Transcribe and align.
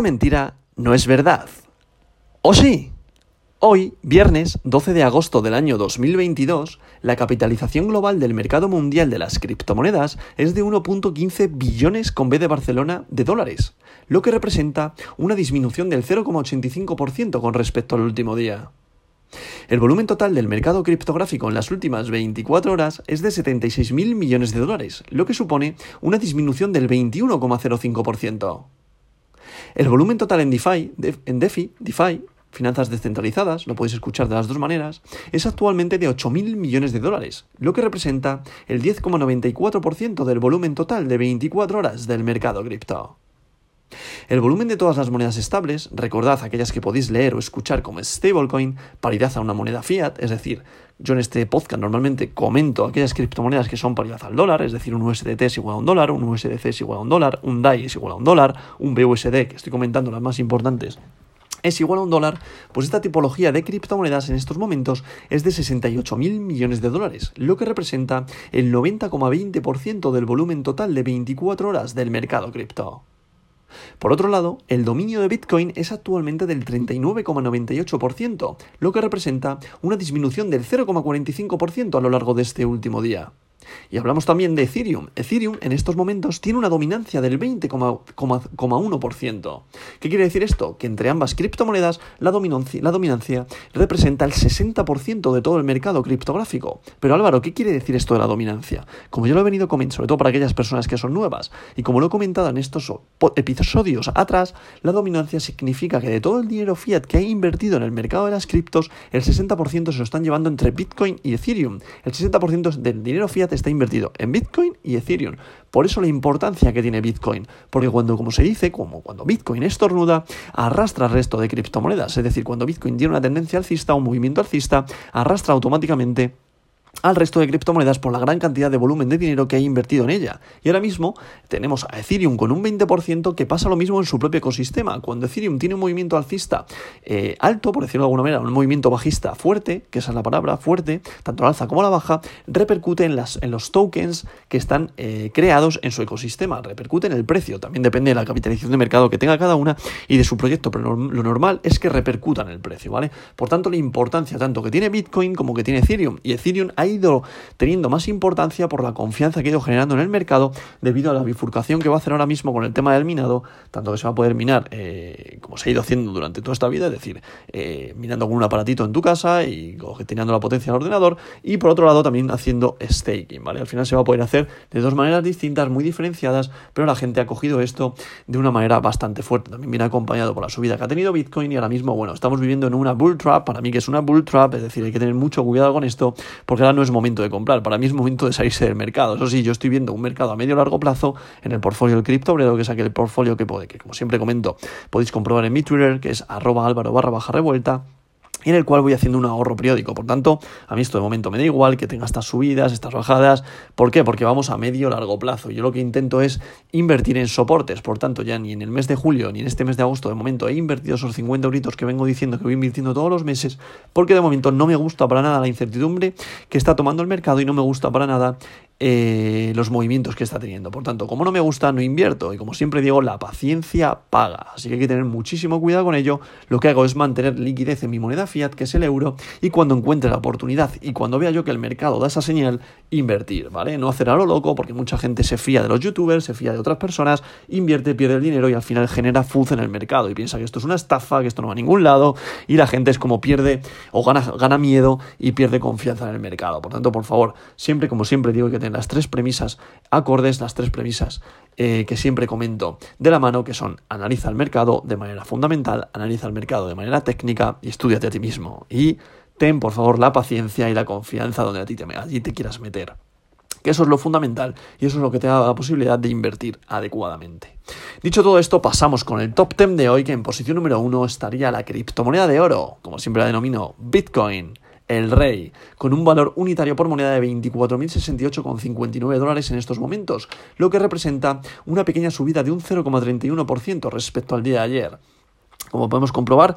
esta 0.00 0.08
mentira 0.08 0.54
no 0.76 0.94
es 0.94 1.06
verdad. 1.06 1.46
¿O 2.40 2.54
sí? 2.54 2.90
Hoy, 3.58 3.92
viernes 4.00 4.58
12 4.64 4.94
de 4.94 5.02
agosto 5.02 5.42
del 5.42 5.52
año 5.52 5.76
2022, 5.76 6.80
la 7.02 7.16
capitalización 7.16 7.86
global 7.88 8.18
del 8.18 8.32
mercado 8.32 8.66
mundial 8.70 9.10
de 9.10 9.18
las 9.18 9.38
criptomonedas 9.38 10.16
es 10.38 10.54
de 10.54 10.64
1.15 10.64 11.50
billones 11.52 12.12
con 12.12 12.30
B 12.30 12.38
de 12.38 12.46
Barcelona 12.46 13.04
de 13.10 13.24
dólares, 13.24 13.74
lo 14.08 14.22
que 14.22 14.30
representa 14.30 14.94
una 15.18 15.34
disminución 15.34 15.90
del 15.90 16.02
0,85% 16.02 17.38
con 17.38 17.52
respecto 17.52 17.96
al 17.96 18.00
último 18.00 18.36
día. 18.36 18.70
El 19.68 19.80
volumen 19.80 20.06
total 20.06 20.34
del 20.34 20.48
mercado 20.48 20.82
criptográfico 20.82 21.48
en 21.48 21.54
las 21.54 21.70
últimas 21.70 22.08
24 22.08 22.72
horas 22.72 23.02
es 23.06 23.20
de 23.20 23.28
76.000 23.28 24.14
millones 24.14 24.54
de 24.54 24.60
dólares, 24.60 25.04
lo 25.10 25.26
que 25.26 25.34
supone 25.34 25.76
una 26.00 26.16
disminución 26.16 26.72
del 26.72 26.88
21,05%. 26.88 28.64
El 29.74 29.88
volumen 29.88 30.18
total 30.18 30.40
en 30.40 30.50
DeFi, 30.50 30.92
DeFi, 30.96 31.72
DeFi, 31.78 32.24
finanzas 32.50 32.90
descentralizadas, 32.90 33.66
lo 33.66 33.74
podéis 33.74 33.94
escuchar 33.94 34.28
de 34.28 34.34
las 34.34 34.48
dos 34.48 34.58
maneras, 34.58 35.02
es 35.32 35.46
actualmente 35.46 35.98
de 35.98 36.08
8.000 36.08 36.56
millones 36.56 36.92
de 36.92 37.00
dólares, 37.00 37.46
lo 37.58 37.72
que 37.72 37.82
representa 37.82 38.42
el 38.66 38.82
10,94% 38.82 40.24
del 40.24 40.38
volumen 40.38 40.74
total 40.74 41.08
de 41.08 41.18
24 41.18 41.78
horas 41.78 42.06
del 42.06 42.24
mercado 42.24 42.64
cripto. 42.64 43.16
El 44.28 44.40
volumen 44.40 44.68
de 44.68 44.76
todas 44.76 44.96
las 44.96 45.10
monedas 45.10 45.36
estables, 45.36 45.90
recordad 45.92 46.42
aquellas 46.42 46.72
que 46.72 46.80
podéis 46.80 47.10
leer 47.10 47.34
o 47.34 47.38
escuchar 47.38 47.82
como 47.82 48.02
stablecoin, 48.02 48.76
paridad 49.00 49.32
a 49.36 49.40
una 49.40 49.54
moneda 49.54 49.82
fiat, 49.82 50.22
es 50.22 50.30
decir, 50.30 50.62
yo 50.98 51.14
en 51.14 51.20
este 51.20 51.46
podcast 51.46 51.80
normalmente 51.80 52.32
comento 52.32 52.84
aquellas 52.84 53.14
criptomonedas 53.14 53.68
que 53.68 53.76
son 53.76 53.94
paridad 53.94 54.22
al 54.22 54.36
dólar, 54.36 54.62
es 54.62 54.72
decir, 54.72 54.94
un 54.94 55.02
USDT 55.02 55.42
es 55.42 55.56
igual 55.56 55.76
a 55.76 55.78
un 55.78 55.86
dólar, 55.86 56.10
un 56.10 56.24
USDC 56.24 56.66
es 56.66 56.80
igual 56.80 56.98
a 56.98 57.00
un 57.00 57.08
dólar, 57.08 57.40
un 57.42 57.62
DAI 57.62 57.86
es 57.86 57.96
igual 57.96 58.12
a 58.12 58.16
un 58.16 58.24
dólar, 58.24 58.54
un 58.78 58.94
BUSD, 58.94 59.48
que 59.48 59.56
estoy 59.56 59.70
comentando 59.70 60.10
las 60.10 60.20
más 60.20 60.38
importantes, 60.38 60.98
es 61.62 61.80
igual 61.80 62.00
a 62.00 62.02
un 62.02 62.10
dólar, 62.10 62.38
pues 62.72 62.86
esta 62.86 63.00
tipología 63.00 63.52
de 63.52 63.64
criptomonedas 63.64 64.28
en 64.30 64.36
estos 64.36 64.58
momentos 64.58 65.04
es 65.28 65.44
de 65.44 65.50
68.000 65.50 66.40
millones 66.40 66.80
de 66.80 66.90
dólares, 66.90 67.32
lo 67.36 67.56
que 67.56 67.64
representa 67.64 68.26
el 68.52 68.72
90,20% 68.72 70.12
del 70.12 70.24
volumen 70.24 70.62
total 70.62 70.94
de 70.94 71.02
24 71.02 71.68
horas 71.68 71.94
del 71.94 72.10
mercado 72.10 72.50
cripto. 72.52 73.02
Por 73.98 74.12
otro 74.12 74.28
lado, 74.28 74.58
el 74.68 74.84
dominio 74.84 75.20
de 75.20 75.28
Bitcoin 75.28 75.72
es 75.76 75.92
actualmente 75.92 76.46
del 76.46 76.64
39,98%, 76.64 78.56
lo 78.78 78.92
que 78.92 79.00
representa 79.00 79.58
una 79.82 79.96
disminución 79.96 80.50
del 80.50 80.64
0,45% 80.64 81.98
a 81.98 82.00
lo 82.00 82.10
largo 82.10 82.34
de 82.34 82.42
este 82.42 82.66
último 82.66 83.02
día. 83.02 83.32
Y 83.90 83.98
hablamos 83.98 84.26
también 84.26 84.54
de 84.54 84.64
Ethereum. 84.64 85.08
Ethereum 85.16 85.56
en 85.60 85.72
estos 85.72 85.96
momentos 85.96 86.40
tiene 86.40 86.58
una 86.58 86.68
dominancia 86.68 87.20
del 87.20 87.38
20,1%. 87.38 89.62
¿Qué 89.98 90.08
quiere 90.08 90.24
decir 90.24 90.42
esto? 90.42 90.76
Que 90.78 90.86
entre 90.86 91.10
ambas 91.10 91.34
criptomonedas 91.34 92.00
la 92.18 92.30
dominancia, 92.30 92.82
la 92.82 92.90
dominancia 92.90 93.46
representa 93.72 94.24
el 94.24 94.32
60% 94.32 95.32
de 95.32 95.42
todo 95.42 95.58
el 95.58 95.64
mercado 95.64 96.02
criptográfico. 96.02 96.80
Pero 97.00 97.14
Álvaro, 97.14 97.42
¿qué 97.42 97.52
quiere 97.52 97.72
decir 97.72 97.96
esto 97.96 98.14
de 98.14 98.20
la 98.20 98.26
dominancia? 98.26 98.86
Como 99.10 99.26
yo 99.26 99.34
lo 99.34 99.40
he 99.40 99.44
venido 99.44 99.68
comentando, 99.68 99.96
sobre 99.96 100.08
todo 100.08 100.18
para 100.18 100.30
aquellas 100.30 100.54
personas 100.54 100.88
que 100.88 100.98
son 100.98 101.14
nuevas, 101.14 101.50
y 101.76 101.82
como 101.82 102.00
lo 102.00 102.06
he 102.06 102.10
comentado 102.10 102.48
en 102.48 102.56
estos 102.56 102.92
episodios 103.36 104.10
atrás, 104.14 104.54
la 104.82 104.92
dominancia 104.92 105.40
significa 105.40 106.00
que 106.00 106.08
de 106.08 106.20
todo 106.20 106.40
el 106.40 106.48
dinero 106.48 106.74
fiat 106.74 107.04
que 107.04 107.18
ha 107.18 107.20
invertido 107.20 107.76
en 107.76 107.82
el 107.82 107.92
mercado 107.92 108.26
de 108.26 108.32
las 108.32 108.46
criptos, 108.46 108.90
el 109.10 109.22
60% 109.22 109.92
se 109.92 109.98
lo 109.98 110.04
están 110.04 110.24
llevando 110.24 110.48
entre 110.48 110.70
Bitcoin 110.70 111.20
y 111.22 111.34
Ethereum. 111.34 111.80
El 112.04 112.12
60% 112.12 112.76
del 112.76 113.02
dinero 113.02 113.28
fiat 113.28 113.49
está 113.54 113.70
invertido 113.70 114.12
en 114.18 114.32
Bitcoin 114.32 114.76
y 114.82 114.96
Ethereum. 114.96 115.36
Por 115.70 115.86
eso 115.86 116.00
la 116.00 116.06
importancia 116.08 116.72
que 116.72 116.82
tiene 116.82 117.00
Bitcoin, 117.00 117.46
porque 117.70 117.88
cuando, 117.88 118.16
como 118.16 118.30
se 118.30 118.42
dice, 118.42 118.72
como 118.72 119.02
cuando 119.02 119.24
Bitcoin 119.24 119.62
estornuda, 119.62 120.24
arrastra 120.52 121.06
el 121.06 121.12
resto 121.12 121.38
de 121.38 121.48
criptomonedas. 121.48 122.16
Es 122.16 122.24
decir, 122.24 122.44
cuando 122.44 122.66
Bitcoin 122.66 122.96
tiene 122.96 123.12
una 123.12 123.20
tendencia 123.20 123.58
alcista, 123.58 123.94
un 123.94 124.04
movimiento 124.04 124.40
alcista, 124.40 124.84
arrastra 125.12 125.54
automáticamente 125.54 126.34
al 127.02 127.16
resto 127.16 127.40
de 127.40 127.48
criptomonedas 127.48 127.98
por 127.98 128.12
la 128.12 128.18
gran 128.18 128.38
cantidad 128.38 128.70
de 128.70 128.76
volumen 128.76 129.08
de 129.08 129.18
dinero 129.18 129.48
que 129.48 129.56
hay 129.56 129.64
invertido 129.64 130.04
en 130.04 130.10
ella. 130.10 130.40
Y 130.62 130.68
ahora 130.68 130.80
mismo 130.80 131.14
tenemos 131.48 131.86
a 131.90 131.98
Ethereum 131.98 132.36
con 132.36 132.52
un 132.52 132.62
20% 132.62 133.34
que 133.34 133.46
pasa 133.46 133.68
lo 133.68 133.76
mismo 133.76 133.98
en 134.00 134.06
su 134.06 134.18
propio 134.18 134.38
ecosistema. 134.38 135.00
Cuando 135.00 135.26
Ethereum 135.26 135.58
tiene 135.58 135.74
un 135.74 135.80
movimiento 135.80 136.16
alcista 136.16 136.66
eh, 137.04 137.36
alto, 137.40 137.72
por 137.72 137.82
decirlo 137.84 138.04
de 138.04 138.06
alguna 138.06 138.22
manera, 138.22 138.40
un 138.40 138.52
movimiento 138.52 138.90
bajista 138.90 139.34
fuerte, 139.34 139.84
que 139.90 140.00
esa 140.00 140.10
es 140.10 140.14
la 140.14 140.22
palabra, 140.22 140.56
fuerte, 140.56 141.00
tanto 141.22 141.42
la 141.42 141.50
alza 141.50 141.66
como 141.66 141.82
la 141.82 141.88
baja, 141.88 142.20
repercute 142.46 143.04
en, 143.04 143.16
las, 143.16 143.38
en 143.42 143.50
los 143.50 143.72
tokens 143.72 144.26
que 144.48 144.56
están 144.56 144.92
eh, 144.96 145.30
creados 145.32 145.80
en 145.82 145.90
su 145.90 146.02
ecosistema, 146.02 146.60
repercute 146.60 147.06
en 147.06 147.12
el 147.12 147.24
precio, 147.24 147.58
también 147.58 147.82
depende 147.82 148.10
de 148.10 148.14
la 148.14 148.24
capitalización 148.24 148.70
de 148.70 148.76
mercado 148.76 149.10
que 149.10 149.18
tenga 149.18 149.38
cada 149.38 149.56
una 149.56 149.76
y 150.08 150.16
de 150.16 150.24
su 150.24 150.36
proyecto, 150.36 150.70
pero 150.70 150.96
lo 150.96 151.22
normal 151.22 151.60
es 151.62 151.78
que 151.78 151.88
repercuta 151.88 152.42
en 152.42 152.48
el 152.48 152.60
precio, 152.60 152.92
¿vale? 152.92 153.10
Por 153.36 153.48
tanto, 153.48 153.70
la 153.70 153.76
importancia 153.76 154.38
tanto 154.38 154.62
que 154.62 154.70
tiene 154.70 154.88
Bitcoin 154.88 155.34
como 155.34 155.54
que 155.54 155.64
tiene 155.64 155.80
Ethereum, 155.80 156.18
y 156.22 156.32
Ethereum 156.32 156.70
ha 156.76 156.86
ido 156.90 157.22
teniendo 157.56 157.88
más 157.88 158.08
importancia 158.08 158.68
por 158.68 158.82
la 158.82 158.92
confianza 158.92 159.42
que 159.42 159.48
ha 159.48 159.52
ido 159.52 159.60
generando 159.60 159.94
en 159.94 160.00
el 160.00 160.08
mercado 160.08 160.52
debido 160.80 161.10
a 161.10 161.14
la 161.14 161.22
bifurcación 161.22 161.80
que 161.80 161.88
va 161.88 161.96
a 161.96 161.98
hacer 161.98 162.12
ahora 162.12 162.26
mismo 162.26 162.52
con 162.52 162.64
el 162.64 162.72
tema 162.72 162.94
del 162.94 163.04
minado, 163.04 163.42
tanto 163.70 163.92
que 163.92 163.98
se 163.98 164.04
va 164.04 164.10
a 164.10 164.14
poder 164.14 164.34
minar 164.34 164.68
eh, 164.70 165.38
como 165.40 165.56
se 165.56 165.68
ha 165.68 165.72
ido 165.72 165.80
haciendo 165.80 166.12
durante 166.12 166.42
toda 166.42 166.52
esta 166.52 166.68
vida, 166.68 166.86
es 166.86 166.92
decir, 166.92 167.22
eh, 167.52 167.94
minando 167.96 168.26
con 168.26 168.36
un 168.36 168.42
aparatito 168.42 168.84
en 168.84 168.92
tu 168.92 169.00
casa 169.00 169.44
y 169.44 169.78
teniendo 170.06 170.32
la 170.32 170.40
potencia 170.40 170.72
del 170.72 170.82
ordenador, 170.82 171.16
y 171.42 171.56
por 171.56 171.70
otro 171.70 171.86
lado 171.86 172.02
también 172.02 172.30
haciendo 172.30 172.76
staking, 172.82 173.42
¿vale? 173.42 173.60
Al 173.60 173.66
final 173.66 173.86
se 173.86 173.94
va 173.94 174.02
a 174.02 174.04
poder 174.04 174.22
hacer 174.22 174.48
de 174.70 174.80
dos 174.80 174.94
maneras 174.94 175.22
distintas, 175.22 175.68
muy 175.68 175.84
diferenciadas, 175.84 176.50
pero 176.72 176.86
la 176.86 176.94
gente 176.94 177.20
ha 177.20 177.26
cogido 177.26 177.60
esto 177.60 177.94
de 178.26 178.38
una 178.38 178.50
manera 178.50 178.80
bastante 178.80 179.22
fuerte. 179.22 179.50
También 179.50 179.70
viene 179.70 179.84
acompañado 179.84 180.34
por 180.34 180.42
la 180.42 180.48
subida 180.48 180.76
que 180.76 180.84
ha 180.84 180.88
tenido 180.88 181.12
Bitcoin 181.12 181.52
y 181.52 181.56
ahora 181.56 181.68
mismo, 181.68 181.94
bueno, 181.94 182.14
estamos 182.14 182.40
viviendo 182.40 182.66
en 182.66 182.74
una 182.74 182.92
bull 182.92 183.16
trap, 183.16 183.44
para 183.44 183.60
mí 183.60 183.70
que 183.70 183.78
es 183.78 183.88
una 183.88 184.00
bull 184.00 184.24
trap, 184.24 184.54
es 184.54 184.62
decir, 184.62 184.84
hay 184.84 184.92
que 184.92 184.98
tener 184.98 185.14
mucho 185.14 185.44
cuidado 185.44 185.72
con 185.72 185.84
esto, 185.84 186.14
porque 186.46 186.62
ahora 186.62 186.72
no 186.80 186.84
es 186.84 186.90
momento 186.90 187.22
de 187.22 187.28
comprar, 187.28 187.62
para 187.62 187.76
mí 187.76 187.84
es 187.84 187.92
momento 187.92 188.24
de 188.24 188.32
salirse 188.32 188.64
del 188.64 188.74
mercado. 188.74 189.16
Eso 189.16 189.26
sí, 189.26 189.42
yo 189.42 189.52
estoy 189.52 189.68
viendo 189.68 189.92
un 189.92 190.00
mercado 190.00 190.32
a 190.32 190.36
medio 190.36 190.56
largo 190.56 190.80
plazo 190.80 191.14
en 191.42 191.52
el 191.52 191.60
portfolio 191.60 191.96
del 191.96 192.04
cripto, 192.04 192.34
que 192.36 192.62
es 192.62 192.70
aquel 192.70 192.90
portfolio 192.90 193.36
que, 193.36 193.44
puede, 193.44 193.68
que 193.68 193.76
como 193.76 193.92
siempre 193.92 194.18
comento, 194.18 194.56
podéis 194.88 195.12
comprobar 195.12 195.44
en 195.44 195.52
mi 195.52 195.62
Twitter, 195.62 196.00
que 196.00 196.08
es 196.08 196.24
arroba 196.28 196.66
álvaro 196.66 196.90
barra 196.92 197.10
baja 197.10 197.32
revuelta 197.32 197.84
en 198.44 198.54
el 198.54 198.64
cual 198.64 198.82
voy 198.82 198.92
haciendo 198.92 199.18
un 199.18 199.26
ahorro 199.26 199.56
periódico. 199.56 199.94
Por 199.94 200.06
tanto, 200.06 200.40
a 200.66 200.74
mí 200.74 200.82
esto 200.82 200.98
de 200.98 201.02
momento 201.02 201.30
me 201.30 201.38
da 201.38 201.44
igual 201.44 201.76
que 201.76 201.86
tenga 201.86 202.06
estas 202.06 202.26
subidas, 202.26 202.72
estas 202.72 202.92
bajadas. 202.92 203.44
¿Por 203.74 203.90
qué? 203.90 204.04
Porque 204.04 204.24
vamos 204.24 204.50
a 204.50 204.56
medio 204.56 204.90
largo 204.90 205.18
plazo. 205.18 205.50
Yo 205.50 205.62
lo 205.62 205.72
que 205.72 205.80
intento 205.80 206.20
es 206.20 206.40
invertir 206.72 207.18
en 207.18 207.28
soportes. 207.28 207.82
Por 207.82 207.98
tanto, 207.98 208.22
ya 208.22 208.38
ni 208.38 208.52
en 208.52 208.62
el 208.62 208.70
mes 208.70 208.88
de 208.88 208.96
julio 208.96 209.32
ni 209.32 209.40
en 209.40 209.46
este 209.46 209.64
mes 209.64 209.76
de 209.76 209.82
agosto 209.82 210.08
de 210.08 210.14
momento 210.14 210.48
he 210.48 210.54
invertido 210.54 210.96
esos 210.96 211.14
50 211.14 211.46
euritos 211.46 211.76
que 211.76 211.84
vengo 211.84 212.04
diciendo 212.04 212.38
que 212.38 212.44
voy 212.44 212.54
invirtiendo 212.54 212.94
todos 212.94 213.10
los 213.10 213.24
meses, 213.24 213.58
porque 213.92 214.14
de 214.14 214.20
momento 214.20 214.52
no 214.52 214.66
me 214.66 214.76
gusta 214.76 215.08
para 215.08 215.22
nada 215.22 215.40
la 215.40 215.48
incertidumbre 215.48 216.14
que 216.48 216.58
está 216.58 216.76
tomando 216.76 217.02
el 217.02 217.08
mercado 217.08 217.40
y 217.40 217.44
no 217.44 217.52
me 217.52 217.62
gusta 217.62 217.90
para 217.90 218.06
nada 218.06 218.38
eh, 218.82 219.52
los 219.54 219.70
movimientos 219.70 220.16
que 220.16 220.24
está 220.24 220.38
teniendo. 220.38 220.70
Por 220.70 220.82
tanto, 220.82 221.06
como 221.06 221.24
no 221.24 221.32
me 221.32 221.40
gusta, 221.40 221.70
no 221.70 221.82
invierto. 221.82 222.32
Y 222.32 222.38
como 222.38 222.54
siempre 222.54 222.80
digo, 222.80 223.02
la 223.02 223.18
paciencia 223.18 223.98
paga. 224.08 224.46
Así 224.54 224.68
que 224.68 224.74
hay 224.74 224.80
que 224.80 224.88
tener 224.88 225.04
muchísimo 225.04 225.60
cuidado 225.60 225.84
con 225.84 225.94
ello. 225.94 226.20
Lo 226.48 226.60
que 226.60 226.68
hago 226.68 226.86
es 226.86 226.96
mantener 226.96 227.38
liquidez 227.38 227.82
en 227.82 227.90
mi 227.90 227.98
moneda 227.98 228.26
fiat, 228.26 228.54
que 228.54 228.64
es 228.64 228.74
el 228.74 228.82
euro, 228.82 229.16
y 229.42 229.50
cuando 229.50 229.76
encuentre 229.76 230.10
la 230.10 230.16
oportunidad 230.16 230.70
y 230.80 230.94
cuando 230.94 231.18
vea 231.18 231.30
yo 231.30 231.44
que 231.44 231.50
el 231.50 231.58
mercado 231.58 231.98
da 231.98 232.06
esa 232.06 232.22
señal, 232.22 232.60
invertir, 232.90 233.50
¿vale? 233.50 233.76
No 233.76 233.88
hacer 233.88 234.08
a 234.08 234.16
lo 234.16 234.24
loco, 234.24 234.54
porque 234.54 234.72
mucha 234.72 234.96
gente 234.96 235.24
se 235.24 235.36
fía 235.36 235.62
de 235.62 235.68
los 235.68 235.80
youtubers, 235.80 236.24
se 236.24 236.32
fía 236.32 236.52
de 236.52 236.58
otras 236.58 236.78
personas, 236.78 237.22
invierte, 237.48 237.94
pierde 237.94 238.16
el 238.16 238.22
dinero 238.22 238.48
y 238.48 238.54
al 238.54 238.62
final 238.62 238.88
genera 238.88 239.22
fuz 239.22 239.52
en 239.52 239.58
el 239.58 239.68
mercado 239.68 240.08
y 240.08 240.14
piensa 240.14 240.38
que 240.38 240.44
esto 240.44 240.58
es 240.58 240.64
una 240.64 240.74
estafa, 240.74 241.20
que 241.20 241.28
esto 241.28 241.42
no 241.42 241.48
va 241.48 241.52
a 241.52 241.56
ningún 241.56 241.84
lado, 241.84 242.16
y 242.46 242.56
la 242.56 242.66
gente 242.66 242.90
es 242.90 242.98
como 242.98 243.20
pierde 243.20 243.60
o 243.92 244.02
gana, 244.04 244.24
gana 244.38 244.58
miedo 244.58 244.98
y 245.18 245.32
pierde 245.32 245.60
confianza 245.60 246.08
en 246.08 246.14
el 246.14 246.20
mercado. 246.20 246.62
Por 246.62 246.72
tanto, 246.72 246.90
por 246.90 247.04
favor, 247.04 247.34
siempre, 247.56 247.88
como 247.88 248.04
siempre 248.04 248.32
digo, 248.32 248.46
hay 248.46 248.52
que 248.52 248.58
tener 248.58 248.69
las 248.72 248.88
tres 248.88 249.08
premisas 249.08 249.58
acordes, 249.90 250.40
las 250.40 250.54
tres 250.54 250.70
premisas 250.70 251.20
eh, 251.56 251.84
que 251.86 251.96
siempre 251.96 252.26
comento 252.26 252.78
de 252.98 253.10
la 253.10 253.18
mano, 253.18 253.44
que 253.44 253.54
son 253.54 253.80
analiza 253.88 254.28
el 254.28 254.34
mercado 254.34 254.82
de 254.84 254.96
manera 254.96 255.24
fundamental, 255.24 255.88
analiza 255.92 256.26
el 256.26 256.32
mercado 256.32 256.68
de 256.68 256.74
manera 256.74 257.02
técnica 257.02 257.58
y 257.62 257.68
estudiate 257.68 258.06
a 258.06 258.10
ti 258.10 258.20
mismo. 258.20 258.66
Y 258.70 258.98
ten, 259.38 259.60
por 259.60 259.72
favor, 259.72 259.98
la 259.98 260.12
paciencia 260.12 260.68
y 260.70 260.74
la 260.74 260.84
confianza 260.84 261.42
donde 261.42 261.60
a 261.60 261.66
ti 261.66 261.76
te, 261.76 261.84
allí 261.96 262.20
te 262.20 262.32
quieras 262.32 262.60
meter. 262.60 262.94
Que 263.62 263.70
eso 263.70 263.82
es 263.82 263.88
lo 263.88 263.98
fundamental 263.98 264.54
y 264.78 264.86
eso 264.86 264.96
es 264.96 265.02
lo 265.02 265.10
que 265.10 265.18
te 265.18 265.26
da 265.26 265.46
la 265.46 265.54
posibilidad 265.54 265.98
de 265.98 266.08
invertir 266.08 266.58
adecuadamente. 266.66 267.58
Dicho 268.02 268.22
todo 268.22 268.38
esto, 268.38 268.62
pasamos 268.62 269.04
con 269.04 269.20
el 269.20 269.34
top 269.34 269.54
10 269.54 269.76
de 269.76 269.88
hoy, 269.90 270.04
que 270.04 270.12
en 270.12 270.22
posición 270.22 270.56
número 270.56 270.80
1 270.80 271.04
estaría 271.04 271.50
la 271.50 271.64
criptomoneda 271.64 272.26
de 272.26 272.40
oro, 272.40 272.78
como 272.80 272.98
siempre 272.98 273.20
la 273.20 273.26
denomino, 273.26 273.74
Bitcoin 273.78 274.54
el 274.90 275.10
rey, 275.12 275.52
con 275.78 275.94
un 275.94 276.04
valor 276.04 276.32
unitario 276.34 276.74
por 276.74 276.88
moneda 276.88 277.12
de 277.12 277.22
24.068,59 277.22 279.18
dólares 279.18 279.50
en 279.50 279.58
estos 279.58 279.78
momentos, 279.78 280.28
lo 280.56 280.68
que 280.68 280.80
representa 280.80 281.40
una 281.64 281.84
pequeña 281.84 282.10
subida 282.10 282.42
de 282.42 282.50
un 282.50 282.60
0,31% 282.60 283.90
respecto 283.90 284.34
al 284.34 284.42
día 284.42 284.54
de 284.54 284.64
ayer. 284.64 284.98
Como 285.70 285.88
podemos 285.88 286.10
comprobar, 286.10 286.56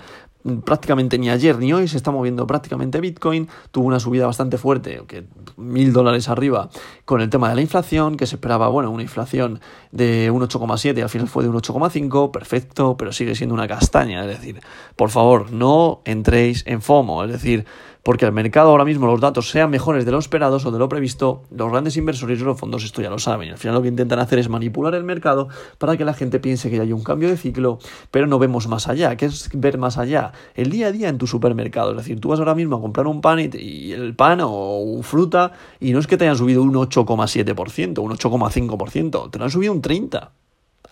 prácticamente 0.66 1.18
ni 1.18 1.30
ayer 1.30 1.58
ni 1.60 1.72
hoy 1.72 1.88
se 1.88 1.98
está 1.98 2.10
moviendo 2.10 2.48
prácticamente 2.48 3.00
Bitcoin. 3.00 3.48
Tuvo 3.72 3.86
una 3.86 4.00
subida 4.00 4.26
bastante 4.26 4.58
fuerte, 4.58 5.04
que 5.08 5.26
mil 5.56 5.94
dólares 5.94 6.30
arriba, 6.30 6.70
con 7.06 7.22
el 7.22 7.30
tema 7.30 7.50
de 7.50 7.56
la 7.56 7.62
inflación, 7.62 8.18
que 8.18 8.26
se 8.26 8.36
esperaba, 8.36 8.70
bueno, 8.70 8.90
una 8.92 9.04
inflación 9.04 9.60
de 9.92 10.32
un 10.32 10.42
8,7 10.42 10.98
y 10.98 11.02
al 11.02 11.10
final 11.10 11.28
fue 11.28 11.44
de 11.44 11.50
un 11.50 11.56
8,5, 11.56 12.32
perfecto, 12.32 12.98
pero 12.98 13.12
sigue 13.12 13.36
siendo 13.36 13.54
una 13.54 13.68
castaña. 13.68 14.22
Es 14.22 14.40
decir, 14.40 14.62
por 14.96 15.12
favor, 15.12 15.52
no 15.52 16.02
entréis 16.06 16.64
en 16.66 16.82
FOMO, 16.82 17.24
es 17.26 17.32
decir, 17.32 17.66
porque 18.04 18.26
el 18.26 18.34
mercado 18.34 18.70
ahora 18.70 18.84
mismo 18.84 19.08
los 19.08 19.22
datos 19.22 19.50
sean 19.50 19.70
mejores 19.70 20.06
de 20.06 20.12
lo 20.12 20.20
esperados 20.20 20.66
o 20.66 20.72
de 20.72 20.78
lo 20.78 20.90
previsto, 20.90 21.44
los 21.50 21.72
grandes 21.72 21.96
inversores 21.96 22.40
y 22.40 22.44
los 22.44 22.60
fondos 22.60 22.84
esto 22.84 23.02
ya 23.02 23.10
lo 23.10 23.18
saben. 23.18 23.52
Al 23.52 23.58
final 23.58 23.76
lo 23.76 23.82
que 23.82 23.88
intentan 23.88 24.20
hacer 24.20 24.40
es 24.40 24.50
manipular 24.50 24.94
el 24.94 25.06
mercado 25.06 25.48
para 25.78 25.96
que 25.96 26.04
la 26.04 26.14
gente 26.14 26.40
piense 26.40 26.70
que 26.70 26.80
hay 26.80 26.92
un 26.92 27.04
cambio 27.04 27.30
de 27.30 27.38
ciclo, 27.38 27.80
pero 28.12 28.28
no 28.28 28.40
vemos 28.40 28.68
más 28.68 28.90
allá. 28.90 29.16
¿Qué 29.16 29.26
es 29.26 29.50
ver 29.54 29.78
más 29.78 29.98
allá? 29.98 30.34
El 30.54 30.70
día 30.70 30.88
a 30.88 30.92
día 30.92 31.08
en 31.08 31.18
tu 31.18 31.28
supermercado. 31.28 31.92
Es 31.92 31.98
decir, 31.98 32.20
tú 32.20 32.30
vas 32.30 32.40
ahora 32.40 32.56
mismo 32.56 32.76
a 32.76 32.82
comprar 32.82 33.08
un 33.08 33.22
pan 33.22 33.40
y, 33.40 33.94
el 33.94 34.16
pan 34.16 34.40
o 34.44 35.00
fruta 35.02 35.54
y 35.80 35.94
no 35.94 36.00
es 36.00 36.08
que 36.08 36.18
te 36.18 36.26
hayan 36.26 36.38
subido 36.38 36.62
un 36.62 36.74
8,7%, 36.74 38.00
un 38.00 38.12
8,5%, 38.12 39.32
te 39.32 39.40
lo 39.40 39.46
han 39.46 39.52
subido 39.52 39.72
un 39.72 39.82
30%. 39.82 40.30